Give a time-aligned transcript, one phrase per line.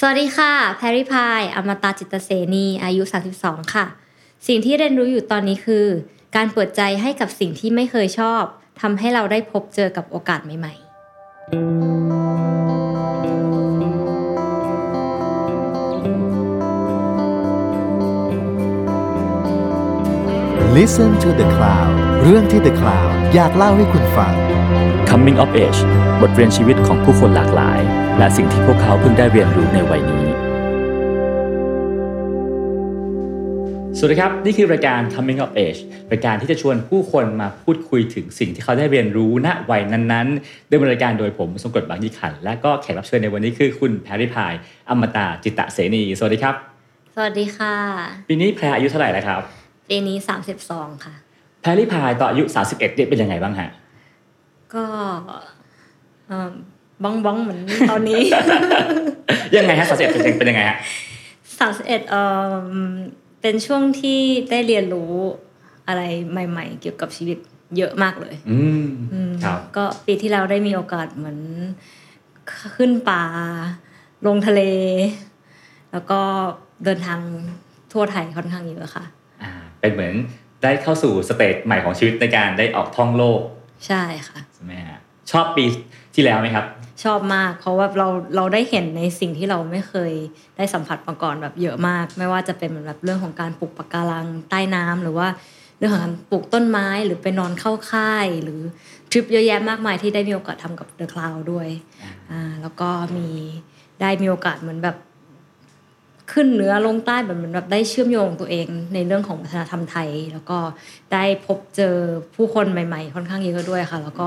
[0.00, 3.02] สวัสดีค่ะ แพรรี่พาย อมตะจิตเสนี อายุ
[3.38, 3.86] 32 ค่ะ
[4.46, 5.86] สิ่งที่เรียนรู้อยู่ตอนนี้คือ
[6.36, 8.42] การเปิดใจให้กับสิ่งที่ไม่เคยชอบ
[8.80, 10.74] ทำให้เราได้พบเจอกับโอกาสใหม่
[20.76, 21.90] Listen to the Cloud
[22.22, 24.32] เรื่องที่ The Cloud อยากเล่าให้คุณฟัง
[25.10, 25.80] Coming of Age
[26.20, 27.80] บทเรียนชีวิตของผู้คนหลากหลาย
[28.20, 30.26] และสิ่งที่พวกเขาเพิ่งได้เรียนรู้ในวัยนี้
[33.98, 35.80] สวัสดีครับ นี่คือรายการ Coming of Age
[36.12, 44.52] รายการที่จะชวนผู้คนมาพูดคุยถึงสิ่งที่เขาได้เรียนรู้ณวัยนั้นๆดำเนินรายการโดยผมสงกฎบางยี่ขัน และก็แขกรับเชิญในวันนี้คือคุณแพรริพาย
[44.88, 47.74] อมตะจิตตะเสนีสวัสดีครับๆสวัสดีค่ะ
[48.28, 49.40] ปีนี้แพรอายุเท่าไหร่แล้วครับ
[49.90, 50.16] ปีนี้
[50.60, 51.14] 32 ค่ะ
[51.60, 53.70] แพรริพายตอนอายุ 31เนี่ยเป็นยังไงบ้างฮะ
[54.74, 54.84] ก็
[56.28, 56.52] เอิ่ม
[57.04, 58.22] บ้องบ้องๆเหมือนตอนนี้
[59.56, 60.76] ยังไงฮะ31เป็นเป็นยังไงฮะ
[61.42, 62.54] 31เอ่อ
[63.40, 65.12] เป็นช่วงที่ได้เรียนรู้
[65.88, 67.38] อะไรใหม่ ๆ เกี่ยวกับชีวิต
[67.76, 71.38] เยอะมากเลย อืมอืมครับก็ปีที่แล้วได้มีโอกาสเหมือน
[72.76, 73.22] ขึ้นป่า
[74.26, 74.62] ลงทะเล
[75.92, 76.20] แล้วก็
[76.84, 77.20] เดินทาง
[77.92, 79.04] ทั่วไทยค่อนข้างเยอะค่ะ
[79.42, 80.14] อ่า เป็นเหมือน
[80.62, 83.40] ได้เข้าสู่สเตจใหม่ของชีวิตในการได้ออกท่องโลก
[83.86, 84.98] ใช่ค่ะใช่ไหมฮะ
[85.30, 85.64] ชอบปี
[86.14, 86.64] ที่แล้วไหมครับ
[87.04, 90.12] ชอบมากเพราะว่าเราเราได้เห็นในสิ่งที่เราไม่เคย
[90.56, 95.28] ได้สัมผัสมาก่อนแบบเยอะมาก ไม่ว่าจะเป็นเหมือนแบบเรื่องของการปลูกปะการังใต้น้ำหรือว่า
[95.78, 98.60] เรื่องของการปลูกต้นไม้หรือไปนอนเข้าค่าย หรือ
[99.10, 101.68] ทริปเยอะแยะมากมายที่ได้มีโอกาสทำกับ The Cloud ด้วย
[102.30, 103.28] อ่าแล้วก็มี
[104.00, 104.96] ได้มีโอกาสเหมือนแบบ
[106.32, 110.58] ขึ้นเหนือลงใต้แบบเหมือนแบบได้เชื่อมโยงตัวเองในเรื่องของวัฒนธรรมไทย แล้วก็
[111.12, 111.94] ได้พบเจอ
[112.34, 114.26] ผู้คนใหม่ ๆ ค่อนข้างเยอะด้วยค่ะ แล้วก็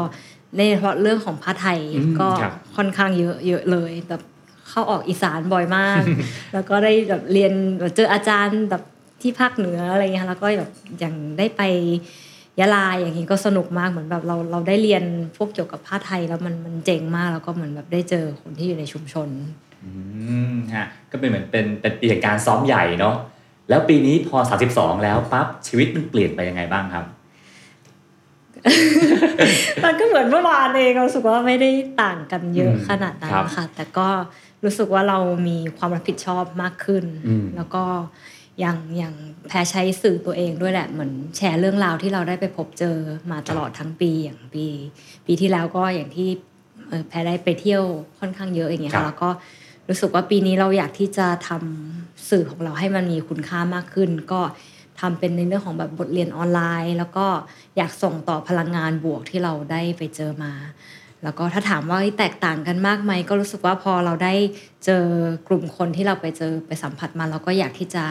[0.58, 4.22] ในเฉพาะเรื่องของผ้าไทยอืมก็ครับค่อนข้างเยอะเยอะเลยแบบ
[4.70, 6.02] เข้าออกอีสานบ่อยมาก
[6.54, 8.84] แล้วก็ได้แบบเรียนแบบเจออาจารย์แบบ
[9.22, 11.62] ที่ภาคเหนืออะไรเงี้ยค่ะแล้วก็แบบอย่างได้ไป
[12.60, 15.04] ยะลาอย่างนี้ก็สนุกมากเหมือนแบบเราเราได้เรียน
[15.38, 19.30] พวกเกี่ยวกับผ้าไทยแล้วมันมันเจ๋งมากแล้วก็เหมือนแบบได้เจอคนที่อยู่ในชุมชน
[19.84, 19.92] อื
[20.52, 23.16] มฮะก็เป็นเหมือนเป็นเป็นปีแห่งการซ้อมใหญ่เนาะ
[23.70, 24.38] แล้วปีนี้พอ
[24.72, 27.06] 32 แล้วปั๊บชีวิตมันเปลี่ยนไปยังไงบ้างครับ
[29.84, 31.70] มันก็เหมือนเมื่อวานเองเรารู้สึกว่าไม่ได้
[32.02, 34.08] ต่างกันเยอะอืมขนาดนั้นครับค่ะ แต่ก็
[34.64, 37.84] รู้สึกว่าเรามีความรับผิดชอบมากขึ้นอืมแล้วก็
[38.60, 39.14] อย่างอย่าง
[39.48, 42.96] แพรใช้สื่อตัวเองด้วยแหละเหมือนแชร์เรื่องราวที่เราได้ไปพบเจอ
[43.32, 44.66] มาตลอดทั้งปีอย่างปี
[45.26, 46.30] ปีที่แล้วก็อย่างที่
[46.90, 47.84] เอ่อแพรได้ไปเที่ยว
[48.20, 49.30] ค่อนข้างเยอะอย่างเงี้ยครับค่ะแล้วก็
[49.90, 54.42] รู้สึกว่าปีนี้เราอยากที่จะทำสื่อของเราให้มันมีคุณค่ามากขึ้น ก็
[55.00, 57.26] ทำเป็นในเรื่องของแบบบทเรียนออนไลน์ แล้วก็
[57.78, 60.54] อยากส่งต่อพลังงานบวกที่เราได้ไปเจอมา
[61.24, 64.34] แล้วก็ถ้าถามว่าแตกต่างกันมากไหมก็รู้สึกว่าพอเราได้
[64.86, 65.06] เจอ
[65.48, 68.06] กลุ่มคนที่เราไปเจอไปสัมผัสมาเราก็อยากที่จะ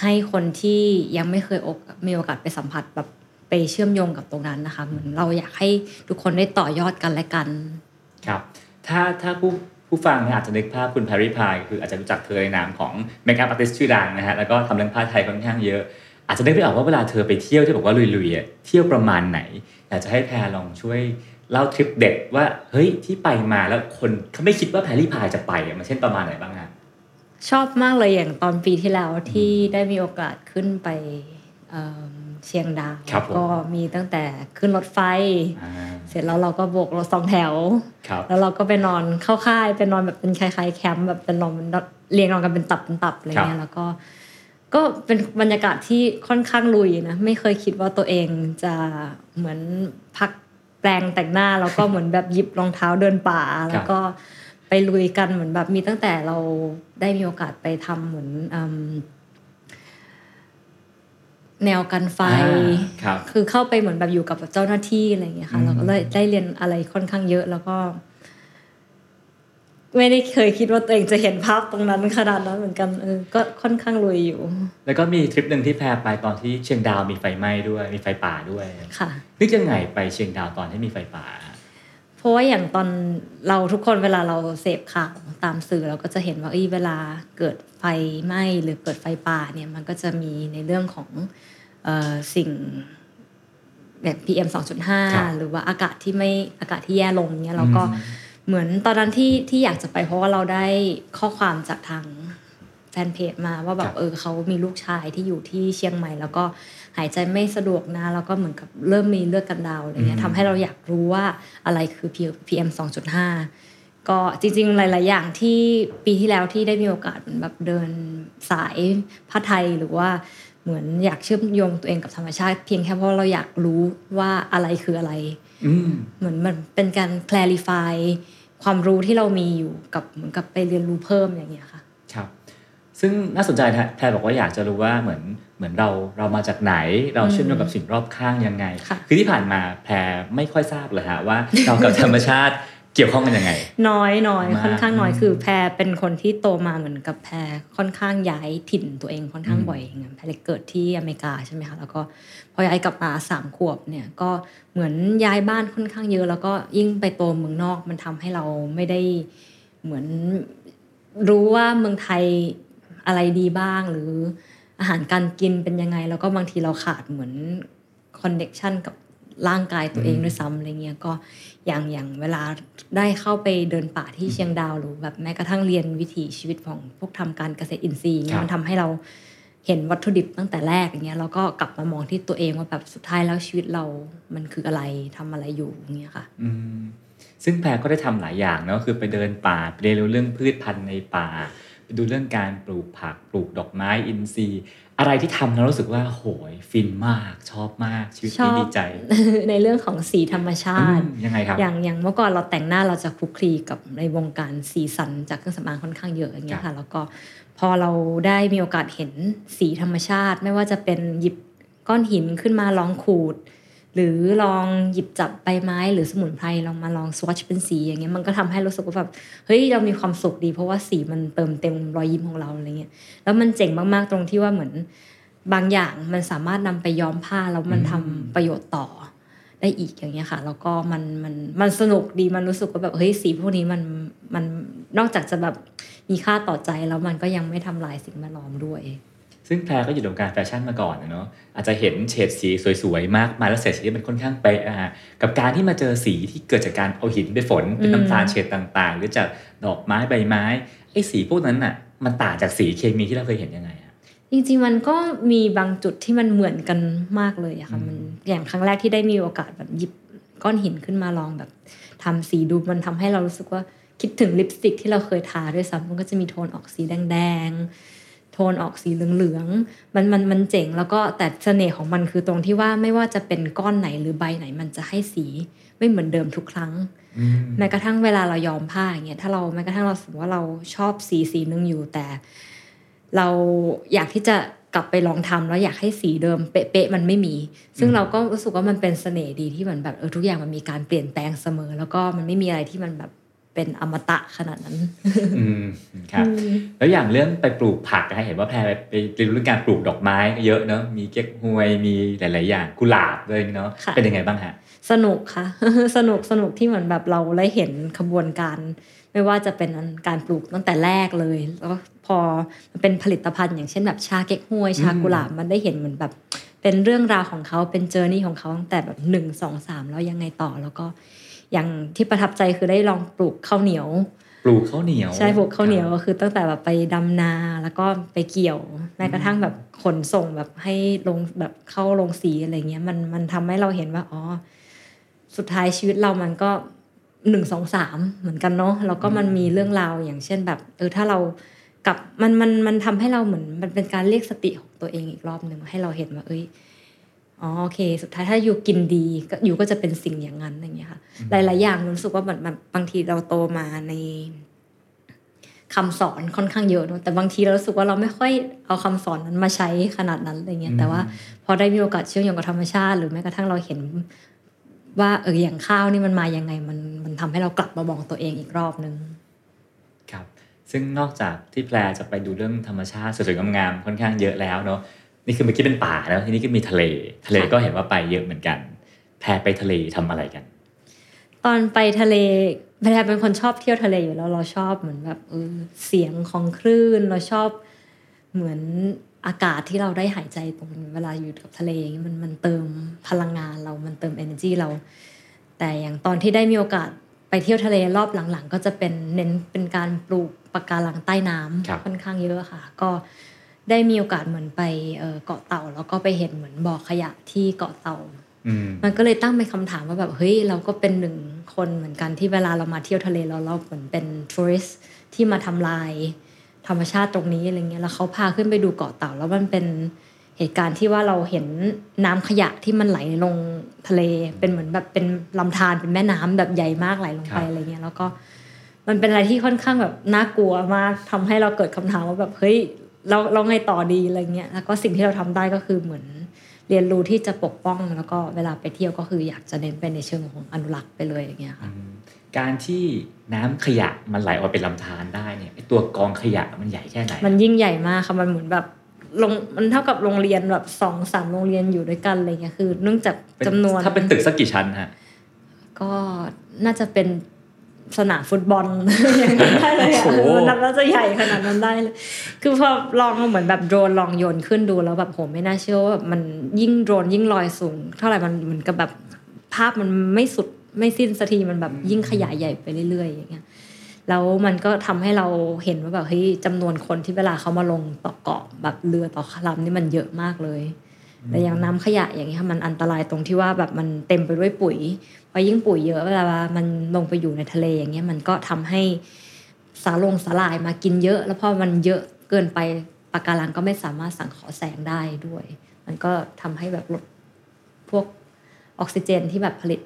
[0.00, 0.82] ให้คนที่
[1.16, 3.08] ยังไม่เคยอกมีโอกาสไปสัมผัสแบบ
[3.48, 5.68] ไปเชื่อมโยงกับตรงนั้นนะคะเหมือนเราอยากให้
[6.08, 7.48] ทุกคนได้ต่อยอดกันและกัน
[8.26, 8.40] ครับ
[8.86, 9.52] ถ้าถ้าผู้
[9.94, 12.92] ผู้ฟังเนี่ยอาจจะนึกภาพคุณแพรรี่พายคืออาจจะรู้จักเธอในนามของ
[13.24, 15.82] เมคอัพอาร์ติสชื่อดังนะฮะแล้วก็ทำเรื่องผ้าไทยค่อนข้างเยอะ
[16.28, 19.40] อาจจะนึกไม่ออกว่าเวลาเธอไปเที่ยวที่บอกว่าลุยๆอะเที่ยวประมาณไหน
[19.88, 21.00] อยากจะให้แพรลองช่วย
[21.50, 26.70] เล่าทริปเด็ดว่าเฮ้ยที่ไปมาแล้วคนเขาไม่คิดว่าแพรรี่พายจะไปอะมันเช่นประมาณไหนบ้างฮะ
[27.50, 30.88] ชอบมากเลยอย่างตอนปีที่แล้วที่ได้มีโอกาสขึ้นไป
[32.46, 33.44] เอิ่มเชียงดาวครับผมก็
[33.74, 34.22] มีตั้งแต่
[34.58, 34.98] ขึ้นรถไฟ
[35.62, 35.70] อ่า
[36.08, 37.54] เสร็จแล้วเราก็โบกรถสองแถว
[38.08, 41.52] ครับแล้วเราก็ไปนอนเข้าค่ายไปนอนแบบเป็นคล้ายๆแคมป์แบบเป็นนอน
[42.12, 43.84] เรียงนอนกันเป็นตับเป็นตับอะไรเงี้ยแล้วก็
[44.74, 48.28] ก็เป็นบรรยากาศที่ค่อนข้างลุยนะไม่เคยคิดว่าตัวเอง
[48.64, 48.74] จะ
[49.36, 49.58] เหมือน
[50.16, 50.30] พัก
[50.80, 53.98] แปลงแต่งหน้าแล้วก็เหมือนแบบหยิบรองเท้าเดินป่าแล้วก็
[54.68, 56.36] ไปลุยกันเหมือนแบบมีตั้งแต่เรา
[57.00, 58.88] ได้มีโอกาสไปทำเหมือนอืม
[61.66, 67.76] แนวกันไฟอ่าครับคือเข้าไปเหมือนแบบอยู่กับเจ้าหน้าที่อะไรอย่างเงี้ยค่ะอืมเราก็เลยได้เรียนอะไรค่อนข้างเยอะแล้วก็
[69.96, 74.40] ไม่ได้เคยคิดว่าตัวเองจะเห็นภาพตรงนั้นขนาดนั้นเหมือนกันเออก็ค่อนข้างรวยอยู่
[74.86, 78.66] แล้วก็มีทริปหนึ่งที่แพรไปตอนที่เชียงดาวมีไฟไหม้ด้วย มีไฟป่าด้วย
[78.98, 79.10] ค่ะ
[79.40, 81.26] นึกยังไงไปเชียงดาวตอนที่มีไฟป่า
[82.18, 82.88] เพราะว่าอย่างตอน
[83.48, 85.14] เราทุกคนเวลาเราเสพข่าว
[85.44, 86.96] ตามสื่อเราก็จะเห็นว่าเอ้ยเวลา
[87.38, 87.84] เกิดไฟ
[88.26, 91.32] ไหม้หรือเกิดไฟป่าเนี่ยมันก็จะมีในเรื่องของเออ
[92.34, 92.50] สิ่ง
[94.02, 94.64] แบบ PM ครับ
[95.34, 97.82] 2.5 หรือว่าอากาศที่ไม่อากาศที่แย่ลงเนี่ยเราก็
[98.46, 100.66] เหมือนตอนนั้นที่ที่อยากจะไปเพราะว่าเราได้
[101.18, 102.04] ข้อความจากทาง
[102.90, 106.44] แฟนเพจมาว่าแบครับบเออเขามีลูกชายที่อยู่ที่เชียงใหม่ แล้วก็
[106.96, 111.24] หายใจไม่สะดวกนะแล้วก็เหมือนกับเริ่มมีเลือดกันดาวอะไรเงี้ยทำให้เราอยากรู้ว่า
[111.66, 112.10] อะไรคือ
[112.46, 112.68] PM
[113.38, 115.58] 2.5 ก็จริงๆ หลาย ๆ อย่างที่
[116.04, 117.88] ปีที่แล้วที่ได้มีโอกาสเหมือนแบบเดิน
[118.50, 118.76] สาย
[119.30, 120.08] ผ้าไทยหรือว่า
[120.64, 123.82] เหมือนอยากเชื่อมโยงตัวเองกับธรรมชาติ เพียงแค่เพราะเราอยากรู้
[124.18, 125.12] ว่าอะไรคืออะไร
[125.66, 125.88] อืม
[126.18, 127.94] เหมือนมันเป็นการ clarify
[128.62, 131.80] ความรู้ที่เรามีอยู่กับเหมือนกับไปเรียนรู้เพิ่มอย่างเงี้ยค่ะ
[132.14, 132.28] ครับ
[133.00, 135.22] ซึ่งน่าสนใจแทแพรบอกว่าอยากจะรู้ว่าเหมือน
[135.56, 135.88] เหมือนเรา
[136.18, 136.74] เรามาจากไหน
[137.16, 142.54] เราเชื่อมโยงกับสิ่งรอบข้างยังไงค่ะคือที่ผ่านมาแพรไม่ค่อยทราบเลยฮะว่าเรากับธรรมชาติ
[142.94, 143.52] เกี่ยวข้องกันยังไง
[143.88, 147.34] น้อยน้อยมากค่อนข้างน้อยอืมคือแพรเป็นคนที่โตมาเหมือนกับแพร
[147.76, 152.00] ค่อนข้างย้ายถิ่นตัวเองค่อนข้างอืมบ่อยอย่างเงี้ยแพรเลยเกิดที่อเมริกาใช่ไหมคะแล้วก็
[152.52, 154.30] พอย้ายกลับมาสามขวบเนี่ยก็
[154.72, 154.92] เหมือน
[155.24, 158.44] ย้ายบ้านค่อนข้างเยอะ แล้วก็ยิ่งไปโตเมืองนอกมันทำให้เรา
[158.74, 159.00] ไม่ได้
[159.84, 160.06] เหมือน
[161.28, 162.24] รู้ว่าเมืองไทย
[163.06, 164.10] อะไรดีบ้าง หรือ
[164.78, 167.32] อาหารการกินเป็นยังไง แล้วก็บางทีเราขาดเหมือน
[168.20, 168.94] คอนเน็ชันกับ
[169.48, 171.12] ร่างกายตัวเองอืมด้วยซ้ำอะไรเงี้ยก็
[171.66, 172.42] อย่างอย่างเวลา
[172.96, 178.88] ได้เข้าไปเดินป่าที่เชียงดาวหรือแบบแม้กระทั่งเรียนวิถีชีวิตของพวกทำการเกษตรอินทรีย์ครัเนี่ยบมันทำให้เรา
[179.66, 183.84] เห็นวัตถุดิบตั้งแต่แรกอย่างเงี้ยแล้วก็กลับมามองที่ตัวเองว่าแบบสุดท้ายแล้วชีวิตเรา
[184.34, 184.82] มันคืออะไร
[185.16, 186.78] ทำอะไรอยู่อย่างเงี้ยค่ะอืม
[187.44, 191.28] ซึ่งแพรก็ได้ทำหลายอย่างเนาะคือไปเดินป่าไปเรียนรู้เรื่องพืชพันธุ์ในป่า
[191.84, 194.62] ไปดูเรื่องการปลูกผักปลูกดอกไม้อินทรีย์
[194.98, 198.80] อะไรที่ทำแล้วรู้สึกว่าโหยฟินมากชอบมากชีวิตชอนี้บดีใจ
[199.48, 207.00] ในเรื่องของสีธรรมชาอืติมยังไงครับอย่างอย่างเมื่อก่อนเราแต่งหน้าเราจะคลุกคลีกับในวงการสีสันจากเครื่องสำอางค่อนข้างเยอะอย่างเงี้ยค่ะ แล้วก็
[207.58, 207.90] พอเรา
[208.26, 209.12] ได้มีโอกาสเห็น
[209.58, 211.36] สีธรรมชาติ ไม่ว่าจะเป็นหยิบ
[211.88, 213.34] ก้อนหินขึ้นมาลองขูด
[213.94, 219.08] หรือลองหยิบจับใบไม้หรือสมุนไพรลองมาลองสวอชเป็นสีอย่างเงี้ยมันก็ทำให้รู้สึกว่าแบบ
[219.46, 222.90] เฮ้ยเรามีความสุขดี เพราะว่าสีมันเติมเต็มรอยยิ้มของเราอะไรเงี้ย
[223.24, 224.72] แล้วมันเจ๋งมากๆตรงที่ว่าเหมือน
[225.52, 228.86] บางอย่างมันสามารถนำไปย้อมผ้าแล้วมันทำประโยชน์ต่อ
[229.60, 233.82] ได้อีกอย่างเงี้ยค่ะ แล้วก็มันมันมันสนุกดีมันรู้สึกว่าแบบเฮ้ยสีพวกนี้มัน
[234.34, 234.44] มัน
[234.98, 235.54] นอกจากจะแบบ
[236.10, 238.82] มีค่าต่อใจแล้วมันก็ยังไม่ทำลายสิ่งแวดล้อมด้วย
[239.48, 242.50] ซึ่งแพรก็อยู่ในวงการแฟชั่นมาก่อนนะเนาะอาจจะเห็นเฉดสี
[242.82, 244.90] สวยๆ มากมายแล้วเฉดสีที่มันค่อนข้างไปะอะ
[245.22, 249.28] กับการที่มาเจอสีที่เกิดจากการเอาหินไปฝนเป็นน้ำตาลเฉดต่างๆ หรือจาก
[249.64, 250.44] ดอกไม้ใบไม้
[250.92, 251.74] ไอ้สีพวกนั้นน่ะ
[252.04, 253.92] มันต่างจากสีเคมีที่เราเคยเห็นยังไงอะ
[254.30, 254.96] จริงๆมันก็
[255.30, 256.78] มีบางจุดที่มันเหมือนกัน
[257.20, 257.96] มากเลยอะค่ะอืมมัน
[258.28, 259.92] อย่างครั้งแรกที่ได้มีโอกาสแบบหยิบ
[260.42, 261.50] ก้อนหินขึ้นมาลองแบบ
[262.04, 263.62] ทำสีดูมันทำให้เรารู้สึกว่า
[264.00, 267.16] คิดถึงลิปสติกที่เราเคยทาด้วยซ้ำมันก็จะมีโทนออกสีแด
[267.48, 267.93] งๆ
[268.34, 275.26] โทนออกสีเหลืองๆมันมันมันเจ๋งแล้วก็แต่เสน่ห์ของมันคือตรงที่ว่าไม่ว่าจะเป็นก้อนไหนหรือใบไหนมันจะให้สี
[275.78, 276.72] ไม่เหมือนเดิมทุกครั้ง
[277.18, 280.42] อืมแม้กระทั่งเวลาเรายอมผ้าอย่างเงี้ยถ้าเราแม้กระทั่งเราสมมติว่าเรา
[280.74, 282.06] ชอบสีสีหนึ่งอยู่แต่
[283.16, 283.28] เรา
[283.94, 284.36] อยากที่จะ
[284.74, 287.34] กลับไปลองทำแล้วอยากให้สีเดิมเป๊ะๆมันไม่มี
[287.78, 293.10] ซึ่งอืมเราก็รู้สึกว่ามันเป็นเสน่ห์ดีที่เหมือนแบบเออทุกอย่างมันมีการเปลี่ยนแปลงเสมอ แล้วก็มันไม่มีอะไรที่มันแบบ
[293.54, 294.76] เป็นอมตะขนาดนั้น
[295.38, 295.62] อืม
[296.12, 296.26] ครับ
[296.78, 304.54] แล้วอย่างเรื่องไปปลูกผักนะฮะเห็นว่าแพรไปไปเรียนรู้เรื่องการปลูกดอกไม้เยอะเนาะมีเก๊กฮวยมีหลาย ๆ อย่างกุหลาบด้วยเนาะค่ะเป็นยังไงบ้างฮะ
[304.90, 305.44] สนุกค่ะ
[305.96, 308.58] สนุกสนุกที่เหมือนแบบเราได้เห็นขบวนการ
[309.12, 309.70] ไม่ว่าจะเป็น
[310.06, 312.18] การปลูกตั้งแต่แรกเลย แล้วก็พอ
[312.70, 316.12] มันเป็นผลิตภัณฑ์ อย่างเช่นแบบชาเก๊กฮวย ชาอืมกุหลาบมันได้เห็นเหมือนแบบ
[316.62, 320.86] เป็นเรื่องราวของเขาเป็นเจอร์นี่ของเขาตั้งแต่แบบหนึ่งสองสามแล้วยังไงต่อแล้วก็
[321.54, 323.88] อย่างที่ประทับใจคือได้ลองปลูกข้าวเหนียว
[324.44, 328.58] ปลูกข้าวเหนียว ใช่ปลูกข้าวเหนียวคก็รับคือตั้งแต่แบบไปดำนาแล้วก็ไปเกี่ยว
[328.96, 330.74] แม้กระทั่งแบบขนส่งแบบให้
[331.08, 334.20] ลงแบบเข้าลงสีอะไรเงี้ยมันมันทำให้เราเห็นว่าอ๋อ
[335.36, 336.50] สุดท้ายชีวิตเรามันก็
[337.30, 341.18] หนึ่งสองสามเหมือนกันเนาะแล้วก็มันมีเรื่องราวอย่างเช่นแบบ เออถ้าเรา
[341.86, 346.42] กลับมันมันมันทำให้เราเหมือนมันเป็นการเรียกสติของตัวเองอีกรอบหนึ่งให้เราเห็นว่าเอ้ย
[347.40, 351.00] อ๋อโอเค สุดท้ายถ้าอยู่กินดีก็อยู่ก็จะเป็นสิ่งอย่างนั้นอย่างเงี้ยค่ะ
[351.30, 353.92] หลาย ๆ อย่างรู้สึกว่าเหมือนแบบบางทีเราโตมาใน
[355.74, 358.32] คำสอนค่อนข้งเยอะเนอะแต่บางทีเรารู้สึกว่าเราไม่ค่อย
[358.66, 361.00] เอาคำสอนนั้นมาใช้ขนาดนั้นอะไรเงี้ยแต่ว่า
[361.44, 363.80] พอได้มีโอกาสเชื่อมโยงกับธรรมชาติ หรือแม้กระทั่งเราเห็น
[365.00, 368.94] ว่าเอออย่างข้าวนี่มันมายังไงมันมันทำให้เรากลับมามองตัวเองอีกรอบนึง
[370.12, 370.26] ครับ
[370.70, 374.80] ซึ่งนอกจากที่แพรจะไปดูเรื่องธรรมชาติสวยๆงามๆค่อนข้างเยอะแล้วเนาะ
[375.26, 376.82] นี่คือเมื่อกี้เป็นป่าแล้วทีนี้ก็มีทะเล
[377.26, 378.58] ทะเลค่ะก็เห็นว่าไปเยอะเหมือนกัน
[379.20, 380.44] แพรไปทะเลทำอะไรกัน
[381.44, 382.16] ตอนไปทะเล
[382.82, 385.54] แพรเป็นคนชอบเที่ยวทะเลอยู่แล้วเราชอบเหมือนแบบเออ
[385.86, 387.48] เสียงของคลื่นเราชอบ
[388.34, 388.60] เหมือน
[389.26, 392.66] อากาศที่เราได้หายใจตรงเวลาอยู่กับทะเลอย่างเงี้ยมันมันเติม
[393.08, 394.68] พลังงานเรา มันเติม energy เรา
[395.58, 396.88] แต่อย่างตอนที่ได้มีโอกาส
[397.30, 402.90] ไปเที่ยวทะเลรอบหลังๆ ก็จะเป็นเน้นเป็นการปลูกปะการังใต้น้ำครับค่อนข้างเยอะค่ะ ก็
[403.70, 404.62] ได้มีโอกาสเหมือนไป
[404.98, 407.96] เอ่อเกาะเต่า แล้วก็ไปเห็นเหมือนบ่อขยะที่เกาะเต่า
[408.46, 411.16] อืมมันก็เลยตั้งเป็นคำถามว่าแบบเฮ้ยเราก็เป็นหนึ่ง
[411.54, 414.66] คนเหมือนกันที่เวลาเรามาเที่ยวทะเลเราเราเหมือนเป็นทัวริส
[415.14, 415.92] ที่มาทำลาย
[416.66, 419.66] ธรรมชาติตรงนี้อะไรเงี้ยแล้วเขาพาขึ้นไปดูเกาะเต่า แล้วมันเป็น
[420.38, 421.46] เหตุการณ์ที่ว่าเราเห็น
[422.04, 423.36] น้ำขยะที่มันไหลลง
[423.88, 424.02] ทะเล
[424.38, 425.04] เป็นเหมือนแบบเป็น
[425.38, 428.06] ลำธารเป็นแม่น้ำแบบใหญ่มากไหลลงไปครับอะไรเงี้ยแล้วก็
[428.88, 432.56] มันเป็นอะไรที่ค่อนข้างแบบน่ากลัวมากทำให้เราเกิดคำถามว่าแบบเฮ้ย
[433.08, 436.04] เราเราไงต่อดีอะไรเงี้ยแล้วก็สิ่งที่เราทำได้ก็คือเหมือน
[436.68, 441.90] เรียนรู้ที่จะปกป้องแล้วก็เวลาไปเที่ยวก็คืออยากจะเน้นไปในเชิงของอนุรักษ์ไปเลยอย่างเงี้ยค่ะอืม
[442.38, 442.82] การที่
[443.34, 448.66] น้ำขยะมันไหลออกมาเป็นลำธารได้เนี่ยไอตัวกองขยะมันใหญ่แค่ไหนมันยิ่งใหญ่มากค่ะมันเหมือนแบบ
[449.22, 454.90] ลงมันเท่ากับโรงเรียนแบบสองสามโรงเรียนอยู่ด้วยกันอะไรเงี้ยคือ เนื่องจากเป็นจำนวนถ้าเป็นตึกสักกี่ชั้นฮะ
[455.80, 455.90] ก็
[456.64, 457.08] น่าจะเป็น
[457.98, 458.66] สนามฟุตบอล
[459.18, 461.94] อย่างนั้นได้เลยอะโอ้โหมันนับว่าจะใหญ่ขนาดนั้นได้เลย
[462.42, 466.20] คือพอลองเหมือนแบบโดรนลองโยนขึ้นดูแล้วแบบโหไม่น่าเชื่อว่าแบบมัน
[466.60, 468.90] ยิ่งโดรนยิ่งลอยสูง เท่าไหร่มันเหมือนกับแบบ
[469.54, 470.48] ภาพมันไม่สุด
[470.78, 473.44] ไม่สิ้นสักทีมันแบบยิ่งขยายใหญ่ไปเรื่อยๆอย่างเงี้ย
[474.08, 475.26] แล้วมันก็ทำให้เรา
[475.64, 480.62] เห็นว่าแบบเฮ้ยจำนวนคนที่เวลาเขามาลงต่อเกาะแบบเรือต่อลำนี่มันเยอะมากเลย
[481.30, 484.76] แต่อย่างน้ำขยะอย่างเงี้ค่ะมันอันตรายตรงที่ว่าแบบมันเต็มไปด้วยปุ๋ย
[485.30, 486.66] พอยิ่งปุ๋ยเยอะเวลามัน
[486.96, 488.82] ลงไปอยู่ในทะเลอย่างเงี้ยมันก็ทำให้
[489.84, 492.00] สาลงสาลายมากินเยอะ แล้วพอมันเยอะ
[492.30, 492.58] เกินไป
[493.12, 495.44] ปะการังก็ไม่สามารถสังเคราะห์แสงได้ด้วย
[495.86, 496.12] มันก็
[496.42, 497.02] ทำให้แบบลด
[497.90, 498.04] พวก
[498.80, 499.80] ออกซิเจนที่แบบผลิต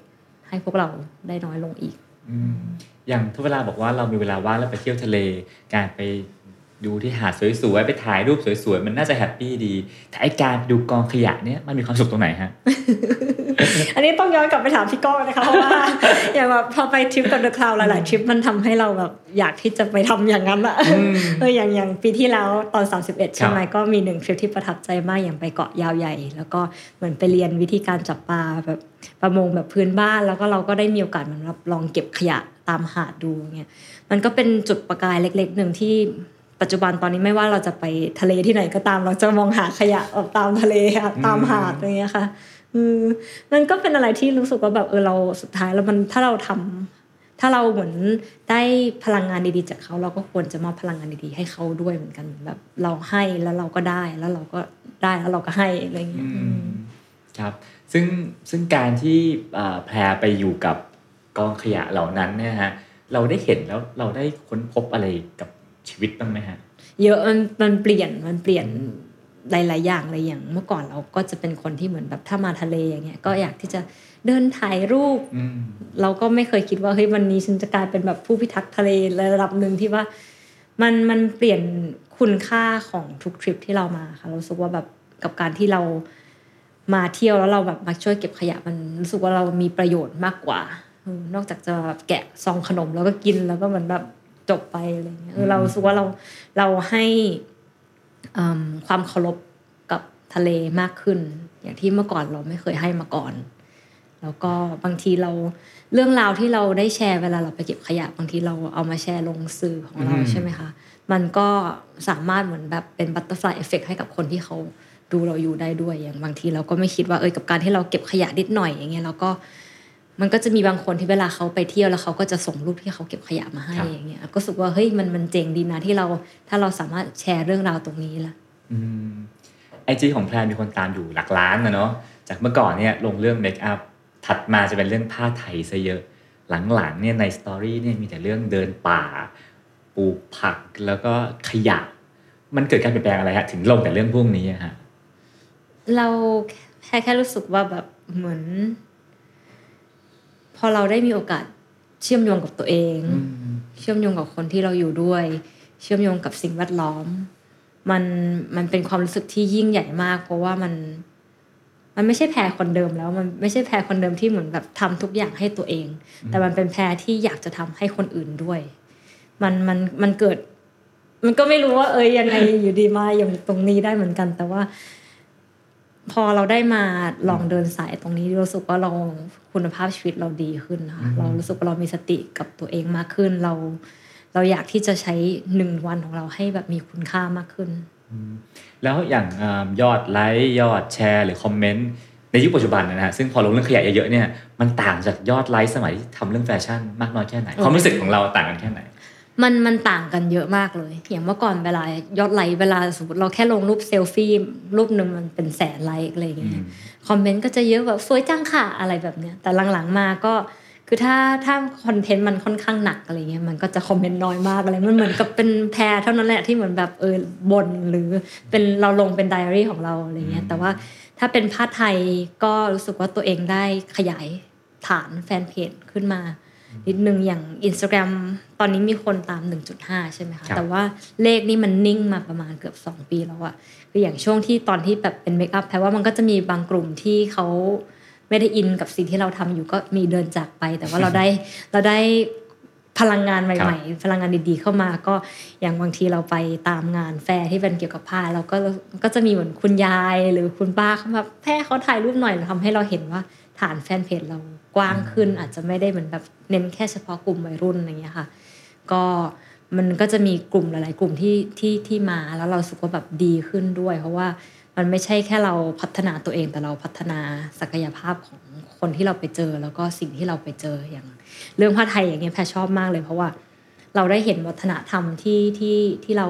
[0.48, 0.88] ให้พวกเรา
[1.28, 1.96] ได้น้อยลงอีก
[3.08, 5.16] อย่างทุกเวลาบอกว่าเรามีเวลาว่างแล้วไปเที่ยวทะเล
[5.74, 6.00] การไป
[6.86, 7.32] ดูที่หาด
[7.62, 9.74] สวยๆไปถ่ายรูปสวยๆมันน่าจะแฮปปี้ดี
[10.10, 12.50] แต่ไอการดูกองขยะเนี่ยมันมีความสุขตรงไหนฮะ
[13.94, 15.70] อันนี้ต้องย้อนกลับไปถามพี่ก้องนะคะเพราะว่า
[16.34, 20.76] อย่างแบบพอไปทริปกับเดอะคลาวหลายๆทริปมันทำให้เราแบบอยากที่จะไปทำอย่างนั้นอะ
[21.40, 26.60] เอออย่างอย่างปีที่แล้วตอน 31 ใช่ไหมก็มีหนึ่งทริปที่ประทับใจมากอย่างไปเกาะยาวใหญ่ แล้วก็
[26.96, 28.78] เหมือนไปเรียนวิธีการจับปลาแบบ
[29.22, 33.70] ประมงแบบพื้นบ้านแล้วก็เราก็ได้มีโอกาสเหมันรับลองเก็บขยะตามหาดดูเงี้ย
[34.10, 35.94] มันก็เป็นจุดประกายเล็ก ๆ หนึ่งที่
[36.60, 37.84] ปัจจุบันตอนนี้ไม่ว่าเราจะไป
[38.20, 40.74] ทะเลที่ไหนก็ตาม เราจะมองหาขยะออกตามทะเล
[41.04, 42.24] ค่ะตามหาดอะไรเงี้ยค่ะ
[42.74, 43.02] อืม
[43.52, 47.92] มันก็เป็นอะไรที่รู้สึกว่าแบบเออเราสุดท้ายแล้วมันถ้าเราทำถ้าเราเหมือน
[48.50, 48.60] ได้
[49.04, 54.60] พลังงานดีๆจากเขา เราก็ควรจะมอบพลังงานดีๆให้เขาด้วยเหมือนกันแบบเราให้แล้วเราก็ได้แล้วเราก็
[55.02, 56.68] ได้แล้วเราก็ให้อะไรอย่างเงี้ยอือืมม
[57.38, 57.52] ครับ
[57.92, 58.04] ซึ่ง
[58.50, 59.18] ซึ่งการที่
[59.58, 60.76] อ่าแพรไปอยู่กับ
[61.38, 62.72] กองขยะเหล่านั้นเนี่ยฮะ
[63.12, 65.06] เราได้เห็นแล้วเราได้ค้นพบอะไร
[65.40, 65.48] กับ
[65.88, 66.58] ชีวิตบ้างไหมฮะ
[67.02, 68.66] เยอะมันมันเปลี่ยนมันเปลี่ยน
[69.50, 73.80] หลายๆอย่างเลยอย่างเมื่อก่อนเราก็จะเป็นคนที่เหมือนแบบถ้ามาทะเลอย่างเงี้ยก็อยากที่จะ
[74.26, 75.58] เดินถ่ายรูปอืม
[76.00, 78.90] เราก็ไม่เคยคิดว่าเฮ้ยวันนี้ฉันจะกลายเป็นแบบผู้พิทักษ์ทะเล
[79.34, 80.02] ระดับหนึ่งที่ว่า
[80.82, 81.60] มันมันเปลี่ยน
[82.18, 84.86] คุณค่าของทุกทริปที่เรามาค่ะเรารู้สึกว่าแบบ
[85.22, 85.80] กับการที่เรา
[86.94, 90.60] มาเที่ยวแล้วเราแบบมาช่วยเก็บขยะมันรู้สึกว่าเรามีประโยชน์มากกว่า
[91.02, 94.04] เออนอกจากจะแบบแกะซองขนมแล้วก็กินแล้วก็เหมือนแบบ
[94.50, 96.04] จบไปอะไรเงี้ยเออเรารู้สึกว่าเรา
[96.58, 97.04] เราให้
[98.36, 99.36] อืมความเคารพ
[99.90, 100.02] กับ
[100.34, 100.48] ทะเล
[100.80, 101.18] มากขึ้น
[101.62, 103.32] อย่างที่เมื่อก่อนเราไม่เคยให้มาก่อน
[104.22, 104.52] แล้วก็
[104.84, 105.30] บางทีเรา
[105.92, 110.68] เรื่องราวที่เราได้แชร์เวลาเราไปเก็บขยะบางทีเราเอามาแชร์ลงสื่อของเราอืมใช่ไหมคะ
[111.12, 111.48] มันก็
[112.08, 114.56] สามารถเหมือนแบบเป็น butterfly effect ให้กับคนที่เขา
[115.12, 119.30] ดูเราอยู่ได้ด้วยอย่างบางทีเราก็ไม่คิดว่าเออกับการที่เราเก็บขยะนิดหน่อยอย่างเงี้ยเราก็
[120.20, 126.06] มันก็จะมีบางคนที่เวลาเขาไปเที่ยวแล้วเขาก็จะส่งรูปที่เขาเก็บขยะมาให้ครับอย่างเงี้ยก็รู้สึกว่าเฮ้ยมันมันเจ๋งดีนะที่เรา
[126.48, 128.34] ถ้าเราสามารถแชร์เรื่องราวตรงนี้ละ
[129.84, 131.90] IG ของแพรมีคนตามอยู่หลักล้านนะเนาะ
[132.28, 133.78] จากเมื่อก่อนเนี่ยลงเรื่องเมคอัพ
[134.26, 136.00] ถัดมาจะเป็นเรื่องผ้าไทยซะเยอะ
[136.74, 139.02] หลังๆเนี่ยในสตอรี่เนี่ยมีแต่เรื่องเดินป่า
[139.96, 141.12] ปลูกผักแล้วก็
[141.48, 141.78] ขยะ
[142.56, 144.72] มันเกิดการเปลี่ยนแปลงอะไรฮะถึงลงแต่เรื่องพวกนี้อะฮะ
[145.96, 146.06] เรา
[146.84, 147.84] แค่แค่รู้สึกว่าแบบ
[148.16, 148.42] เหมือน
[150.58, 151.44] พอเราได้มีโอกาส
[152.02, 152.98] เชื่อมโยงกับตัวเอง
[153.80, 155.24] เชื่อมโยงกับคนที่เราอยู่ด้วย
[155.82, 157.06] เชื่อมโยงกับสิ่งแวดล้อม
[157.90, 158.02] มัน
[158.56, 160.72] มันเป็นความรู้สึกที่ยิ่งใหญ่มาก เพราะว่ามัน
[161.96, 165.86] มันไม่ใช่แพรคนเดิมแล้ว มันไม่ใช่แพรคนเดิมที่เหมือนแบบทำทุกอย่างให้ตัวเอง
[166.28, 168.60] แต่มันเป็นแพรที่อยากจะทำให้คนอื่นด้วย
[169.42, 170.38] มันมันมันเกิด
[171.24, 174.60] มันก็ไม่รู้ว่าเอ้ยยังไงอยู่ดีมาอย่างตรงนี้ได้เหมือนกัน แต่ว่า
[176.12, 176.82] พอเราได้มา
[177.28, 178.90] ลองเดินสายตรงนี้รู้สึกว่าเรา
[179.52, 183.54] คุณภาพชีวิตเราดีขึ้นนะคะเรารู้สึกว่าเรามีสติกับตัวเองมากขึ้น เรา
[184.34, 185.14] เราอยากที่จะใช้
[185.56, 187.70] หนึ่งวันของเราให้แบบมีคุณค่ามากขึ้น
[188.82, 191.88] แล้วอย่างเอิ่มยอดไลค์ยอดแชร์หรือคอมเมนต์
[192.32, 194.26] ในยุคปัจจุบันนะฮะซึ่งพอลงเรื่องขยะเยอะๆเนี่ย
[194.60, 198.80] มันต่างจากยอดไลค์สมัยที่ทำเรื่องแฟชั่นมากน้อยแค่ไหนความรู้สึกของเราต่างกันแค่ไหน
[199.42, 201.84] มันมันต่างกันเยอะมากเลย อย่างเมื่อก่อนเวลา
[202.18, 204.30] ยอดไลค์เวลาสมมติเราแค่ลงรูปเซลฟี่
[204.76, 206.64] รูปหนึ่งมันเป็นแสนไลค์อะไรอย่างเงี้ย
[207.08, 210.34] คอมเมนต์ก็จะเยอะแบบสวยจังค่ะอะไรแบบเนี้ย แต่หลังๆมาก็
[210.90, 211.54] คือถ้าถ้า
[211.84, 217.16] คอนเทนต์มันค่อนข้างหนักอะไรเงี้ยมันก็จะคอมเมนต์น้อยมากอะไรมันเหมือนกับเป็นแพรเท่านั้นแหละที่เหมือนแบบเออ
[217.52, 218.08] บนหรือ
[218.50, 220.70] เป็นเราลงเป็นไดอารี่ของเราอะไรเงี้ยแต่ว่า
[221.18, 221.96] ถ้าเป็นผ้าไทย
[222.44, 223.64] ก็รู้สึกว่าตัวเองได้
[223.96, 224.26] ขยาย
[224.86, 226.20] ฐานแฟนเพจขึ้นมา
[226.88, 228.10] นิดนึงอย่าง Instagram
[228.60, 229.42] ตอนนี้มีคนตาม
[229.78, 230.82] 1.5 ใช่ไหมคะ แต่ว่า
[231.22, 233.54] เลขนี่มันนิ่งมาประมาณเกือบ 2 ปีแล้วอะ
[233.90, 237.46] คืออย่างช่วงที่ตอนที่แบบเป็นเมคอัพแปลว่ามันก็จะมีบางกลุ่มที่เขา
[238.28, 241.26] ไม่ได้อินกับสิ่งที่เราทำอยู่ก็มีเดินจากไป แต่ว่าเราได้
[241.72, 241.98] เราได้
[242.98, 245.14] พลังงานใหม่ ๆ พลังงานดีๆ เข้ามาก็
[245.60, 246.36] อย่างบางทีเราไป
[246.68, 248.56] ตามงานแฟร์ที่เป็นเกี่ยวกับผ้าเราก็
[249.02, 253.20] ก็จะมีเหมือนคุณยายหรือคุณป้าเขามาแพ่เขาถ่ายรูปหน่อยทำให้เราเห็นว่า
[253.58, 254.38] ฐานแฟนเพจเรา
[254.76, 258.26] กว้างขึ้น อาจจะไม่ได้เหมือนแบบเน้นแค่เฉพาะกลุ่มวัยรุ่นอะไรเงี้ยค่ะ
[258.92, 259.02] ก็
[259.76, 264.26] มันก็จะมีกลุ่มหลาย ๆ กลุ่มที่ที่ที่มาแล้วเราสุขว่าแบบดีขึ้นด้วย เพราะว่า
[264.76, 267.20] มันไม่ใช่แค่เราพัฒนาตัวเองแต่เราพัฒนา
[267.60, 268.40] ศักยภาพของ
[268.78, 271.06] คนที่เราไปเจอ แล้วก็สิ่งที่เราไปเจออย่าง
[271.56, 273.28] เรื่องผ้าไทยอย่างเงี้ยแพรชอบมากเลย เพราะว่า
[273.96, 276.28] เราได้เห็นวัฒนธรรมที่ที่ที่เรา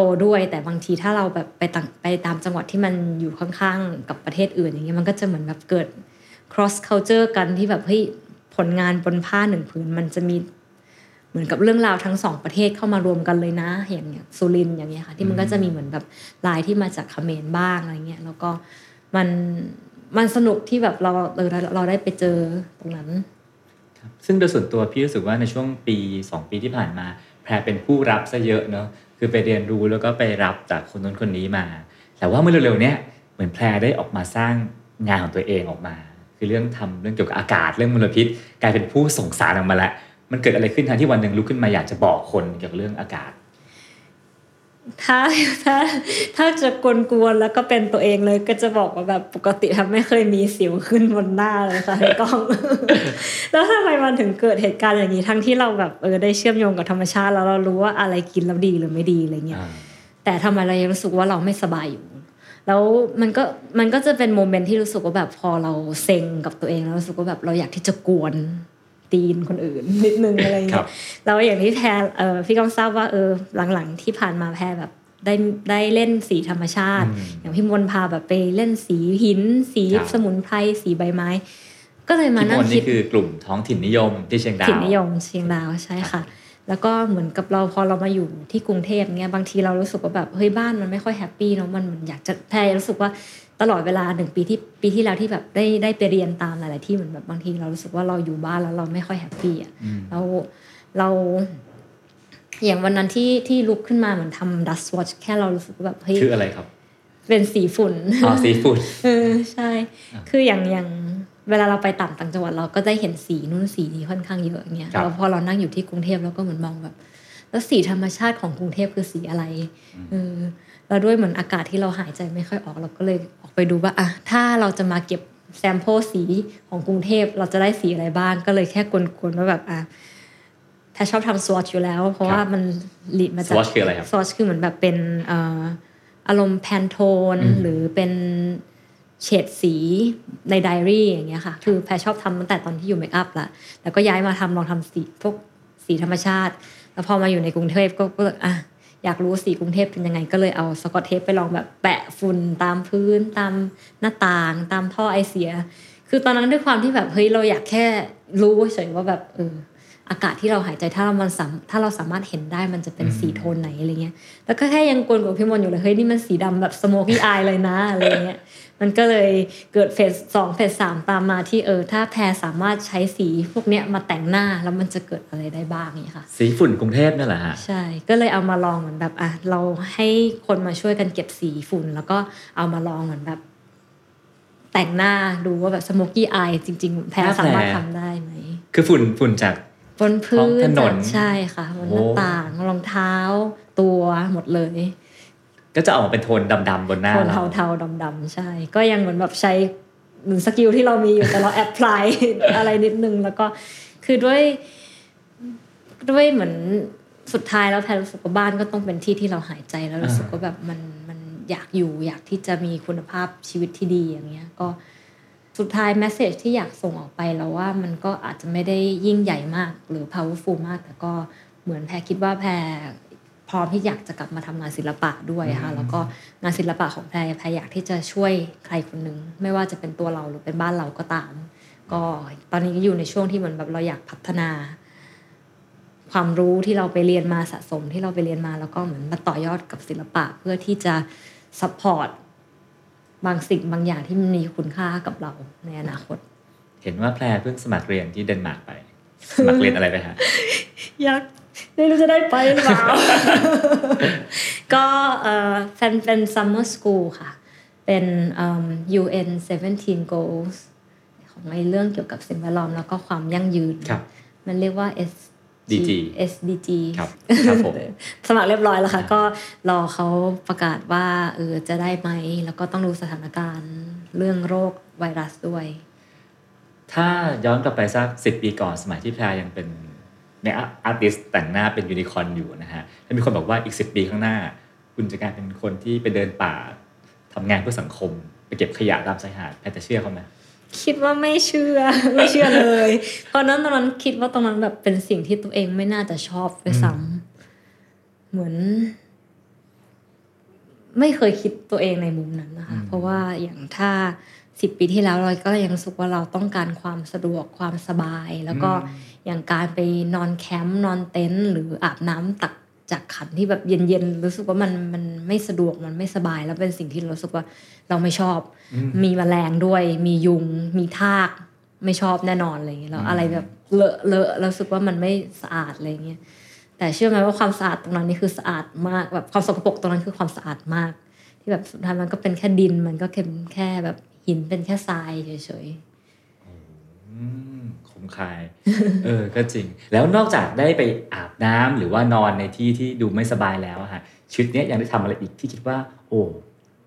[0.00, 5.86] โตด้วย แต่บางทีถ้าเราแบบไปต่างไปตามจังหวัดที่มันอยู่ข้างๆกับประเทศอื่นอย่างเงี้ยมันก็จะเหมือนแบบเกิด
[6.52, 8.02] cross culture กันที่แบบเฮ้ย
[8.56, 10.36] ผลงานบนผ้าหนึ่งผืนมันจะมี
[11.30, 16.04] เหมือนกับเรื่องราวทั้งสองประเทศเข้ามารวมกันเลยนะ อย่างเงี้ยสุรินอย่างเงี้ยค่ะ ที่มันก็จะมีเหมือนแบบ
[16.46, 18.50] ลายที่มาจากเขมรบ้างอะไรเงี้ยแล้วก็
[19.16, 19.28] มัน
[20.16, 22.38] มันสนุกที่แบบเราเออเราได้ไปเจอ
[22.80, 23.08] ตรงนั้น
[24.26, 25.96] ซึ่งโดยส่วนตัวพี่รู้สึกว่าในช่วงปี
[26.30, 27.06] สองปีที่ผ่านมา
[27.42, 28.86] แพรเป็นผู้รับซะเยอะเนาะ
[29.18, 31.64] คือไปเรียนรู้แล้วก็ไปรับจากคนนู้นคนนี้มา
[32.18, 32.94] แต่ว่าเมื่อเร็วๆเนี้ย
[33.34, 34.54] เหมือนแพรได้ออกมาสร้าง
[35.06, 35.94] งานของตัวเองออกมา
[36.36, 38.26] คือเรื่องทำเรื่องเกี่ยวกับอากาศเรื่องมลพิษ
[38.62, 39.92] กลายเป็นผู้ส่งสารออกมาแล้ว
[40.30, 43.30] มันเกิดอะไรขึ้นทันที่วันหนึ่งลุกขึ้นมาอยากจะบอกคนเกี่ยวกับเรื่องอากาศ
[45.04, 45.18] ถ้า
[45.64, 45.76] ถ้า
[46.36, 46.84] ถ้าจะก
[47.22, 52.38] วนๆแล้วก็เป็นตัวเองเลยก็จะบอกว่าแบบปกติทำไม่เคยมีสิวขึ้นบนหน้าเลยค่ะในกล้อง
[53.52, 59.60] แล้วทำไมมันถึงเกิดเหตุการณ์อย่างนี้ทั้งที่เราแบบเออได้เชื่อมโยงกับธรรมชาติแล้วเรารู้ว่าอะไรกินแล้วดีหรือไม่ดีอะไรเงี้ย
[60.24, 62.04] แต่ทำไมเรายังรู้สึกว่าเราไม่สบายอยู่
[62.66, 62.82] แล้ว
[63.20, 63.42] มันก็
[63.78, 65.72] มันก็จะเป็นโมเมนต์ที่รู้สึกว่าแบบพอเรา
[66.04, 68.34] เซ็งกับตัวเองแล้วรู้สึกว่าแบบเราอยากที่จะกวน
[69.12, 70.86] ตีนคนอื่นนิดนึงอะไรเงี้ย
[71.26, 71.86] แล้วอย่างที่แพร
[72.18, 73.28] เออพี่ก้องทราบว่าเออ
[73.74, 74.90] หลังๆที่ผ่านมาแพรแบบ
[75.24, 75.34] ได้
[75.70, 77.08] ได้เรียนสีธรรมชาติ
[77.40, 79.40] อย่างพี่มนพาแบบไปเรียนสีหิน
[79.72, 81.30] สีสมุนไพรสีใบไม้
[82.08, 86.22] ก็เลยมานั่งคิดนี่คือกลุ่มท้องถิ่นนิยมที่เชียงดาวถิ่นนิยมเชียงดาวใช่ค่ะ
[86.68, 93.10] แล้วก็เหมือนกับเราพอเรามาอยู่ที่กรุงเทพเงี้ยบางทีเรารู้สึกว่าแบบเฮ้ยบ้านมันไม่ค่อย happy เนาะมันมันอยากจะแพรรู้สึกว่า
[93.60, 99.72] ตลอดเวลาหนึ่งปีที่ปีที่แล้วที่แบบได้ได้ไปเรียนตามหลาย ๆ ที่เหมือนแบบบางทีเรารู้สึกว่าเราอยู่บ้านแล้วเราไม่ค่อย happy อะ
[100.10, 100.20] เรา
[100.98, 101.08] เรา
[102.64, 106.66] อย่างวันนั้นที่ที่ลุกขึ้นมาเหมือนทำดัสวอชแค่เรารู้สึกแบบเฮ้ยชื่ออะไรครับ
[107.28, 107.94] เป็นสีฝุ่น
[108.24, 109.70] อ๋อสีฝุ่นเออใช่
[110.28, 110.88] คืออย่างอย่าง
[111.50, 116.94] เวลาเราไปต่างต่างจังหวัดเราก็ได้เห็นสีนู่นสีนี้ค่อนข้างเยอะอย่างเงี้ยเราพอเรานั่งอยู่ที่กรุงเทพเราก็เหมือนมองแบบ
[117.50, 119.44] แล้วสีธรรมชาติของกรุงเทพคือสีอะไร
[120.10, 120.34] เออ
[120.88, 125.20] แล้วด้วยเหมือนอากาศที่เราหายใจไม่ค่อยออกเราก็เลยออกไปดูว่าอะถ้าเราจะมาเก็บ
[125.58, 126.22] sample สี
[126.68, 129.78] ของกรุงเทพเราจะได้สีอะไรบ้าง ก็เลยแค่กลๆว่าแบบอะ
[130.92, 132.62] แพรชอบทำ swatch อยู่แล้ว เพราะว่ามัน
[133.20, 134.96] ติดมาจาก swatch คืออะไรครับ swatch คือเหมือนแบบเป็น
[136.28, 138.10] อารมณ์ Pantone หรือเป็น
[139.24, 139.74] เฉดสี
[140.50, 143.48] ในไดอารี่อย่างเงี้ยค่ะ คือแพรชอบทำตั้งแต่ตอนที่อยู่ makeup ละ
[143.82, 145.34] แล้วก็ย้ายมาทำลองทำสีพวก
[145.86, 146.54] สีธรรมชาติ
[146.92, 148.52] แล้วพอมาอยู่ในกรุงเทพก็ก็อะ
[149.04, 153.52] อยากรู้สีกรุงเทพเป็นยังไงก็เลยเอาสกอตเทปไปลองแบบแปะฝุ่นตามพื้น ตาม
[154.00, 155.50] หน้าต่าง ตามท่อไอเสีย
[156.08, 157.86] คือตอนนั้นด้วยความที่แบบเฮ้ยเราอยากแค่
[158.42, 159.54] รู้เฉยว่าแบบเออ
[160.10, 164.14] อากาศที่เราหายใจถ้าเรามันสามถ้าเราสามารถเห็นได้มันจะเป็นสีโทนไหนอะไรเงี้ย
[164.46, 168.38] แล้วก็แค่ยังกวนกับพี่มนอยู่เลยเฮ้ยนี่มันสีดำแบบสโมกี้อายเลยนะอะไรเงี้ย
[168.80, 169.30] มันก็เลย
[169.72, 179.60] เกิดเฟสสองเฟสสามตามมาที่เออถ้าแพรสามารถใช้สีพวกเนี้ยมาแต่งหน้าแล้วมันจะเกิดอะไรได้บ้างนี่ค่ะ สีฝุ่นกรุงเทพนั่นแหละฮะใช่ก็เลยเอามาลองเหมือนแบบอะเรา
[179.94, 180.08] ให้
[180.46, 182.18] คนมาช่วยกันเก็บสีฝุ่น แล้วก็
[182.56, 183.40] เอามาลองเหมือนแบบ
[184.72, 185.12] แต่งหน้า
[185.46, 188.32] ดูว่าแบบ smoky eye จริง ๆ แพรสามารถทำได้ไหม
[188.74, 189.54] คือฝุ่นฝุ่นจาก
[190.00, 193.12] บนพื้นถนนใช่ค่ะบนหน้าต่างรองเท้า
[193.80, 194.00] ตัว
[194.32, 194.80] หมดเลย
[195.76, 199.52] ก็จะออกมาเป็นโทนดำๆบนหน้าโทนเทาๆดำๆใช่ ก็ยังเหมือนแบบใช้
[200.26, 202.02] หนึ่ง skill ที่เรามีอยู่แต่เรา apply
[202.56, 203.46] อะไรนิดนึง แล้วก็
[204.04, 204.40] คือด้วย
[206.10, 206.54] ด้วยเหมือน
[207.32, 211.18] สุดท้ายแล้วแพรรู้สึกว่าบ้านก็ต้องเป็นที่ที่เราหายใจแล้วรู้สึกว่าแบบมันมัน
[211.50, 214.68] อยากอยู่อยากที่จะมีคุณภาพชีวิตที่ดีอย่างเงี้ย ก็
[215.58, 221.12] สุดท้ายแมสเซจที่อยากส่งออกไปแล้วว่ามันก็อาจจะไม่ได้ยิ่งใหญ่มากหรือ powerful มาก แต่ก็
[221.62, 222.50] เหมือนแพรคิดว่าแพร
[223.48, 226.00] พร้อมที่อยากจะกลับมาทำงานศิลปะด้วยค่ะแล้วก็
[226.42, 228.32] งานศิลปะของแพรแพรอยากที่จะช่วย
[228.66, 231.32] ใครคนหนึ่งไม่ว่าจะเป็นตัวเราหรือเป็นบ้านเราก็ตาม
[231.92, 232.02] ก็
[232.52, 234.50] ตอนนี้ก็อยู่ในช่วงที่เหมือนแบบเราอยากพัฒนา
[236.12, 240.94] ความรู้ที่เราไปเรียนมาสะสมที่เราไปเรียนมา แล้วก็เหมือนมาต่อยอดกับศิลปะเพื่อที่จะ
[241.60, 242.08] support
[243.26, 245.32] บางสิ่งบางอย่างที่มันมีคุณค่ากับเรา
[245.66, 246.18] ในอนาคต
[246.82, 248.70] เห็นว่าแพรเพิ่งสมัครเรียนที่เดนมาร์กไป
[249.38, 250.16] สมัครเรียนอะไรไปฮะ
[251.02, 251.22] อยาก
[251.74, 252.80] ไม่รู้จะได้ไปหรือเปล่า
[254.74, 254.86] ก็
[255.22, 257.30] เอ่อ plan เป็น summer school ค่ะ
[257.86, 258.04] เป็น
[259.02, 259.28] UN
[259.70, 260.56] 17 goals
[261.30, 264.02] ของในเรื่องเกี่ยวกับสิ่งแวดล้อมแล้วก็ความยั่งยืนครับ
[264.46, 265.14] มันเรียกว่า S
[265.70, 265.90] DG
[266.30, 267.10] SDG ครับ
[267.48, 267.74] ครับผม
[268.28, 269.20] สมัครเรียบร้อยแล้วค่ะ ก็
[269.70, 270.06] รอเขา
[270.48, 272.10] ประกาศว่าเออจะได้ไหม
[272.44, 273.72] แล้วก็ต้องดูสถานการณ์
[274.16, 275.64] เรื่องโรคไวรัสด้วย
[276.94, 277.08] ถ้า
[277.44, 279.66] ย้อนกลับไปสักสิปีก่อนสมัยที่แพรยังเป็น
[280.44, 284.36] ในอาร์ติสแต่งหน้าเป็นยูนิคอร์นอยู่นะฮะแล้วมีคนบอกว่าอีกสิปีข้างหน้า
[284.94, 286.54] คุณจะกลายเป็นคนที่ไปเดินป่า
[287.34, 288.10] ทำงานเพื่อสังคม
[288.46, 290.20] ไปเก็บขยะตามชายหาดแพรจะเชื่อเขาไหม
[290.82, 291.78] คิดว่าไม่เชื่อ
[292.14, 292.90] ไม่เชื่อเลย
[293.28, 298.54] เพราะนั้นตอนนั้นคิดว่าตรงนั้นแบบเป็นสิ่งที่ตัวเองไม่น่าจะชอบด้วยซ้ำเหมือน
[300.98, 303.90] ไม่เคยคิดตัวเองในมุมนั้นนะคะ เพราะว่าอย่างถ้า
[304.60, 308.70] สิบปีที่แล้วเราก็ยังรู้สึกว่าเราต้องการความสะดวกความสบาย แล้วก็
[309.26, 309.80] อย่างการไป
[310.14, 312.54] นอนแคมป์นอนเต็นท์หรืออาบน้ำตัก
[312.90, 317.44] จากขันที่แบบเย็นๆรู้สึกว่ามันมันไม่สะดวกมันไม่สบาย แล้วเป็นสิ่งที่เรารู้สึกว่า
[317.88, 318.38] เราไม่ชอบ
[319.02, 320.44] มีแมลงด้วย มียุง
[320.78, 321.30] มีทาก
[321.84, 326.20] ไม่ชอบแน่นอนอะไรอย่างเงี้ยแล้วอะไรแบบเลอะเลอะเรารู้สึกว่ามันไม่สะอาดอะไรอย่างเงี้ย
[326.76, 330.92] แต่เชื่อไหมว่าความสะอาดตรงนั้นนี่คือสะอาดมากแบบความสกปรกตรงนั้นคือความสะอาดมาก
[331.40, 333.96] ที่แบบสุดท้ายมันก็เป็นแค่ดินมันก็เป็นแค่แบบ
[334.26, 335.12] หินเป็นแค่ทราย
[335.46, 335.66] เฉย
[337.14, 337.26] อื
[338.02, 338.40] มคมคาย
[339.04, 340.82] เออ ก็จริง แล้วนอกจากได้ไป
[341.12, 345.76] อาบน้ำหรือว่านอนในที่ที่ดูไม่สบายแล้วอะฮะชีวิตเนี้ยยังได้ทำอะไรอีกที่คิดว่า
[346.08, 346.22] โอ้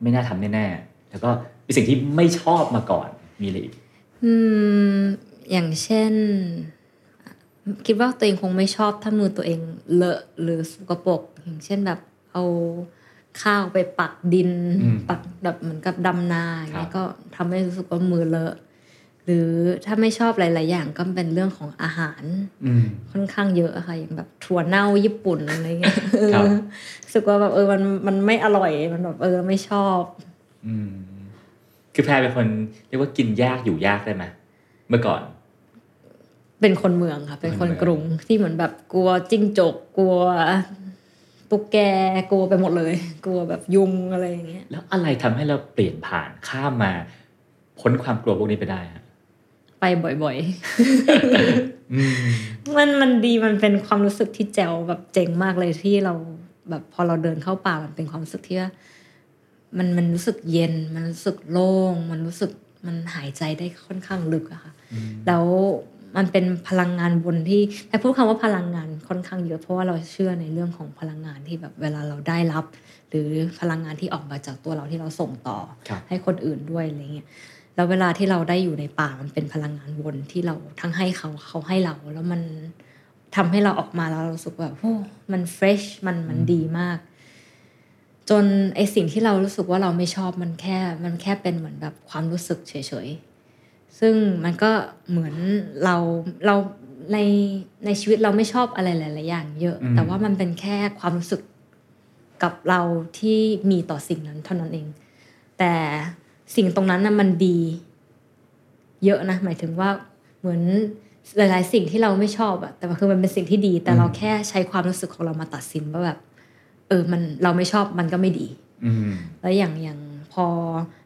[0.02, 1.30] ไม่น่าทำแน่ๆแล้วก็
[1.66, 3.10] มีสิ่งที่ไม่ชอบมาก่อน
[3.42, 4.34] มีอะไรอีกๆอื
[4.98, 5.00] ม
[5.52, 6.14] อย่างเช่น
[7.86, 9.60] คิดว่าตัวเองคงไม่ชอบถ้ามือตัวเอง
[9.96, 12.00] เลอะหรือสกปรกอย่างเช่นแบบ
[12.34, 12.44] เอา
[13.42, 14.52] ข้าวไปปักดิน
[14.84, 17.04] อืมปักแบบเหมือนกับดำนาอย่างเงี้ครัยบก็
[17.36, 18.54] ทำให้รู้สึกว่ามือเลอะ
[19.26, 19.48] หรือ
[19.86, 22.24] ถ้าไม่ชอบหลาย ๆ อย่างก็เป็นเรื่องของอาหาร
[22.66, 25.96] อืมค่อนข้างเยอะอะค่ะอย่างแบบถั่วเน่าญี่ปุ่นอะไรเงี้ย
[26.34, 26.46] ครับ
[27.04, 30.02] รู้สึกว่าแบบเออมันมันไม่อร่อยมันแบบเออไม่ชอบ
[30.68, 30.92] อืม
[31.94, 32.48] คือแพรเป็นคน
[32.88, 34.24] เรียกว่ากินยากอยู่ยากได้ไหม
[34.90, 35.22] เมื่อก่อน
[36.62, 40.16] เป็นคนเมืองค่ะ เป็นคนคนเมืองกรุงที่เหมือนแบบกลัวจิ้งจกกลัว
[41.50, 41.78] ตุ๊กแก
[42.32, 42.94] กลัวไปหมดเลย
[43.26, 46.92] กลัวแบบยุงอะไรอย่างเงี้ยแล้วอะไรทำให้เราเปลี่ยนผ่านข้ามมา
[47.80, 49.04] พ้นความกลัวพวกนี้ไปได้ฮะ
[49.82, 49.86] ไป
[50.24, 50.38] บ่อย
[51.94, 56.14] อืมๆมันมันดีมันเป็นความรู้สึกที่แจ๋วแบบเจ๋งมากเลยที่เรา
[56.70, 58.70] แบบพอเราเดินเข้าป่ามันเป็นความรู้สึกที่ว่า
[59.78, 62.52] มันมันรู้สึกเย็น มันรู้สึกโล่ง มันรู้สึก
[62.86, 64.74] มันหายใจได้ค่อนข้างลึกอะค่ะ
[65.28, 65.46] แล้ว
[66.18, 72.66] มันเป็นพลังงานบนที่แต่พูดคำว่าพลังงานค่อนข้างเยอะเพราะว่าเราเชื่อในเรื่องของพลังงานที่แบบเวลาเราได้รับ
[73.10, 73.28] หรือ
[73.60, 77.28] พลังงานที่ออกมาจากตัวเราที่เราส่งต่อครับให้คนอื่นด้วยอะไรเงี้ย
[77.76, 82.42] แล้วเวลาที่เราได้อยู่ในป่ามันเป็นพลังงานบนที่เราทั้งให้เขาเขาให้เรา แล้วมัน
[83.36, 84.94] ทำให้เราออกมาแล้วเรารู้สึกแบบโอ้
[85.32, 86.98] มันเฟรชมันมันดีมาก
[88.30, 92.74] จนไอสิ่งที่เรารู้สึกว่าเราไม่ชอบมันแค่ มันแค่เป็นเหมือนแบบความรู้สึกเฉ
[93.06, 94.72] ยๆ ซึ่งมันก็
[95.10, 95.36] เหมือน
[95.84, 95.96] เรา
[96.46, 96.56] เรา
[97.14, 97.18] ใน
[97.86, 101.42] ในชีวิตเราไม่ชอบอะไรหลายๆอย่างเยอะอืมแต่ว่ามันเป็นแค่ความรู้สึก
[102.44, 102.82] กับเรา
[103.20, 103.40] ที่
[103.72, 104.88] มีต่อสิ่งนั้นเท่านั้นเอง
[105.60, 105.74] แต่
[106.56, 107.58] สิ่งตรงนั้นน่ะมันดี
[109.06, 109.90] เยอะนะหมายถึงว่า
[110.40, 110.62] เหมือน
[111.38, 116.18] หลาย ๆ สิ่งที่เราไม่ชอบอะแต่ว่าคือมันเป็นสิ่งที่ดี แต่เราแค่ใช้ความรู้สึกของเรามาตัดสินว่าแบบ
[116.88, 118.48] เออมันเราไม่ชอบมันก็ไม่ดี
[118.86, 119.12] อืม
[119.42, 120.00] แล้วอย่างอย่าง
[120.34, 120.46] พอ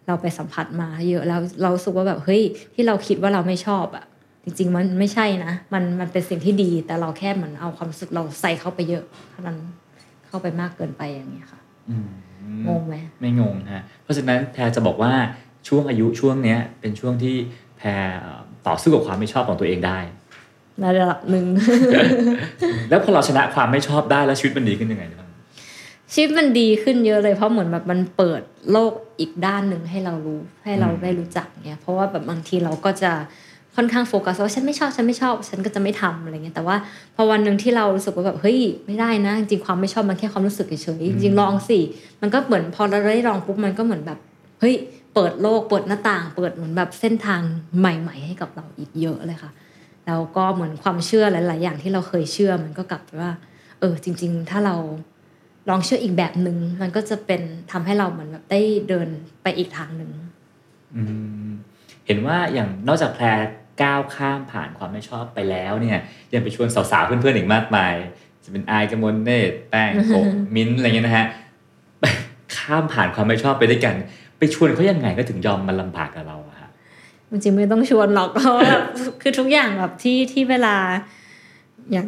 [0.07, 2.41] เราไปสัมผัสมาเยอะแล้วเรารู้สึกว่าแบบเฮ้ย
[2.73, 4.05] ที่เราคิดว่าเราไม่ชอบอะ
[4.43, 9.57] จริง ๆ มันไม่ใช่นะมันมันเป็นสิ่งที่ดี แต่เราแค่เหมือนเอาความรู้สึกเราใส่เข้าไปเยอะเท่านั้น
[10.27, 12.07] เข้าไปมากเกินไปอย่างเงี้ยค่ะ อืม
[12.67, 15.13] งงไหมไม่งงฮะเพราะฉะนั้นแพรจะบอกว่า
[15.67, 17.35] ช่วงอายุช่วงเนี้ยเป็นช่วงที่
[17.77, 17.87] แพร
[18.19, 19.99] เอ่อต่อสู้กับความไม่ชอบของตัวเองได้
[20.79, 21.45] ในระดับหนึ่ง
[22.89, 25.29] แล้วพอเราชนะความไม่ชอบได้แล้วชีวิตมันดีขึ้นยังไงบ้าง
[26.13, 33.11] ชีวิตมันดีขึ้นเยอะเลยเพราะเหมือนแบบมันเปิดโลกอีกด้านหนึ่งให้เรารู้ให้เราได้รู้จักเนี่ยเพราะว่าแบบบางทีเราก็จะ
[33.75, 36.75] ค่อนข้างโฟกัสว่าฉันไม่ชอบฉันไม่ชอบ ฉันก็จะไม่ทำอะไรเงี้ยแต่ว่า
[37.15, 41.79] พอวันหนึ่งที่เรารู้สึกว่าแบบเฮ้ยไม่ได้นะ จริงๆความไม่ชอบมันแค่ความรู้สึกเฉยๆจริงๆลองสิ
[42.21, 44.19] มันก็เหมือนพอเราได้ลองปุ๊บมันก็เหมือนแบบ
[44.59, 44.75] เฮ้ย
[45.13, 47.41] เปิดโลกเปิดหน้าต่าง เปิดเหมือนแบบเส้นทาง
[47.79, 49.51] ใหม่ ๆ ให้กับเราอีกเยอะเลยค่ะ
[50.07, 53.31] แล้วก็เหมือนความเชื่อหลาย ๆ อย่างที่เราเคยเชื่อมันก็กลับไปว่า
[53.81, 54.75] อจริง ๆ ถ้าเรา
[55.69, 59.07] ลองเชื่ออีกแบบหนึ่งมันก็จะเป็นทำให้เราเหมือนแบบได้เดิน
[59.43, 60.11] ไปอีกทางหนึ่ง
[60.95, 61.01] อื
[61.45, 61.49] ม
[62.05, 63.25] เห็นว่าอย่างนอกจากแพร
[63.81, 65.99] ก้าวข้ามผ่านความไม่ชอบไปแล้วเนี่ย
[66.33, 67.93] ยังไปชวนสาวๆเพื่อนๆอีกมากมาย
[68.43, 70.13] จะเป็นอายกมลเนตรแป้งโก
[70.55, 71.27] มิ้นท์อะไรเงี้ยนะฮะ
[72.57, 73.95] ข้ามผ่านความไม่ชอบไปด้วยกัน
[74.37, 76.69] ไปชวนเขายังไงก็ถึงยอมมาลำบากกับเราอะฮะ
[77.29, 78.83] จริงๆไม่ต้องชวนหรอกเพราะว่าแบบ
[79.21, 80.75] คือทุกอย่างแบบที่ที่เวลา
[81.91, 82.07] อย่าง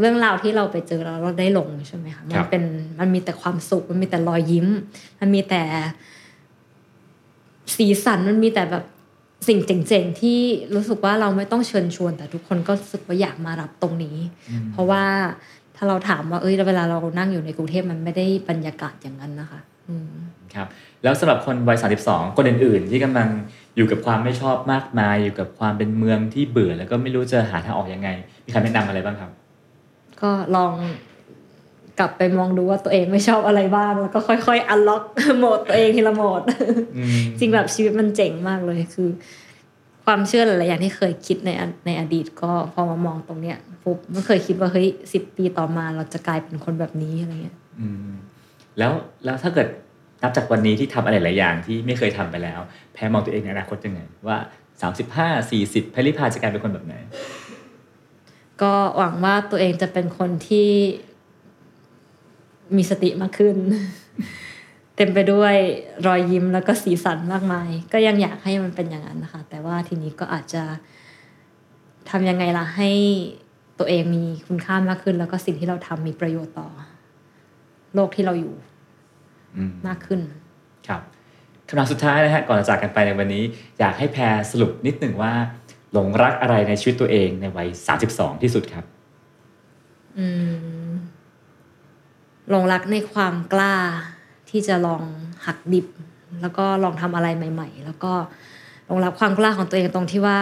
[0.00, 2.62] เรื่องราวที่เราไปเจอแล้วเราได้ลงใช่ไหมคะมันเป็น
[3.00, 4.66] มันมีแต่ความสุข มันมีแต่รอยยิ้ม
[5.20, 5.62] มันมีแต่
[7.76, 8.84] สีสันมันมีแต่แบบ
[9.48, 10.38] สิ่งเจ๋งๆที่
[10.74, 14.16] รู้สึกว่าเราไม่ต้องเชิญชวน แต่ทุกคนก็รู้สึกว่าอยากมารับตรงนี้
[14.72, 15.04] เพราะว่า
[15.76, 20.12] ถ้าเราถามว่าเอ้ยเวลาเรานั่งอยู่ในกรุงเทพมันไม่ได้บรรยากาศอย่างนั้นนะคะอืม
[20.54, 20.66] ครับ
[21.02, 23.28] แล้วสำหรับคนวัย 32 คนอื่น ๆ ที่กำลัง
[23.76, 28.08] อยู่กับความไม่ชอบมากมาย อยู่กับความเป็นเมืองที่เบื่อ แล้วก็ไม่รู้จะหาทางออกยังไง
[28.44, 29.30] มีคำแนะนำอะไรบ้างครับ
[30.20, 30.72] ก็ลอง
[31.98, 35.02] กลับไปมองดูว่าตัวเองไม่ชอบอะไรบ้างแล้วก็ค่อยๆอันล็อก
[35.38, 36.42] โหมดตัวเองทีละโหมด
[36.96, 37.08] อืม
[37.38, 39.08] จริงแบบชีวิตมันเจ๋งมากเลยคือ
[40.04, 48.10] ความเชื่อหลายๆอย่างที่เคยคิดในอในอดีตก็พอมามองตรงเนี้ยปุ๊บไม่เคยคิดว่าเฮ้ยสิบปีต่อมาเราจะกลายเป็นคนแบบนี้อะไรเงี้ยอืม
[48.78, 48.92] แล้ว
[49.24, 49.68] แล้วถ้าเกิด
[50.22, 52.60] นับจากวันนี้ที่ทำอะไรหลายอย่างที่ไม่เคยทำไปแล้ว
[52.92, 54.38] แพ้มองตัวเองในอนาคตยังไงว่า
[54.80, 56.94] สามสิบห้าสี่สิบแพรริพาจะกลายเป็นคนแบบไหน
[58.62, 60.70] ก็หวังว่าตัวเองจะเป็นคนที่
[62.76, 63.56] มีสติมากขึ้น
[64.96, 65.54] เต็มไปด้วย
[66.06, 70.62] รอยยิ้มแล้วก็สีสันมากมาย ก็ยังอยากให้มันเป็นอย่างนั้นนะคะ แต่ว่าทีนี้ก็อาจจะ
[72.10, 72.90] ทำยังไงล่ะให้
[73.78, 76.68] ตัวเองมีคุณค่ามากขึ้น แล้วก็สิ่งที่เราทำมีประโยชน์ต่อ
[77.94, 78.54] โลกที่เราอยู่
[79.56, 80.20] อืมมากขึ้น
[80.88, 81.02] ครับ
[81.68, 83.44] คำถามสุดท้ายนะฮะก่อนจะจากกันไปในวันนี้
[83.78, 85.32] อยากให้แพรสรุปนิดหนึ่งว่า
[85.92, 87.68] หลงรักอะไรในชีวิตตัวเองในวัย
[88.04, 88.84] 32ที่สุดครับ
[90.18, 90.26] อื
[90.88, 90.90] ม
[92.50, 93.74] หลงรักในความกล้า
[94.50, 95.02] ที่จะลอง
[95.46, 95.86] หักดิบ
[96.40, 98.12] แล้วก็ลองทำอะไรใหม่ ๆ แล้วก็
[98.86, 100.38] หลงรักความกล้าของตัวเองตรงที่ว่า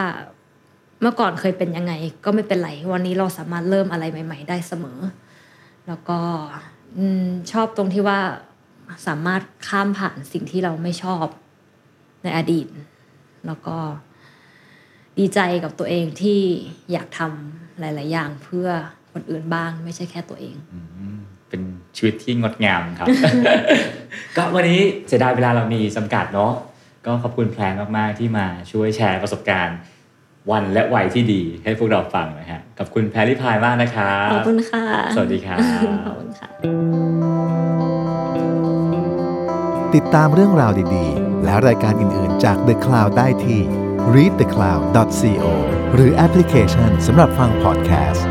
[1.00, 1.92] เมื่อก่อนเคยเป็นยังไง
[2.24, 4.98] ก็ไม่เป็นไร วันนี้เราสามารถเริ่มอะไรใหม่ ๆ ได้เสมอ
[5.86, 6.18] แล้วก็
[6.98, 7.00] อ
[7.52, 8.20] ชอบตรงที่ว่า
[9.06, 11.26] สามารถข้ามผ่านสิ่งที่เราไม่ชอบ
[12.22, 12.66] ในอดีต
[13.46, 13.76] แล้วก็
[15.18, 16.40] ดีใจกับตัวเองที่
[16.92, 18.68] อยากทำหลาย ๆ อย่างเพื่อ
[19.12, 20.56] คนอื่นบ้าง ไม่ใช่แค่ตัวเอง
[21.48, 21.62] เป็น
[21.96, 23.08] ชีวิตที่งดงามครับ
[24.36, 26.52] ก็วันนี้เสียดายเวลาเรามีจำกัดเนาะ
[27.06, 27.62] ก็ขอบคุณแพร
[27.96, 29.78] มาก ๆ ที่มาช่วยแชร์ประสบการณ์
[30.50, 34.84] วันและวัยที่ดีให้พวกเราฟังนะฮะขอบคุณแพรริพายมากนะครับขอบคุณค่ะ
[35.16, 35.58] สวัสดีครับ
[36.06, 36.48] ขอบคุณค่ะ
[39.94, 43.60] ติดตามเรื่องราวดีๆ และรายการอื่น ๆ จาก The Cloud ได้ที่
[44.14, 45.46] readthecloud.co
[45.94, 48.26] หรือแอปพลิเคชันสำหรับฟังพอดแคสต์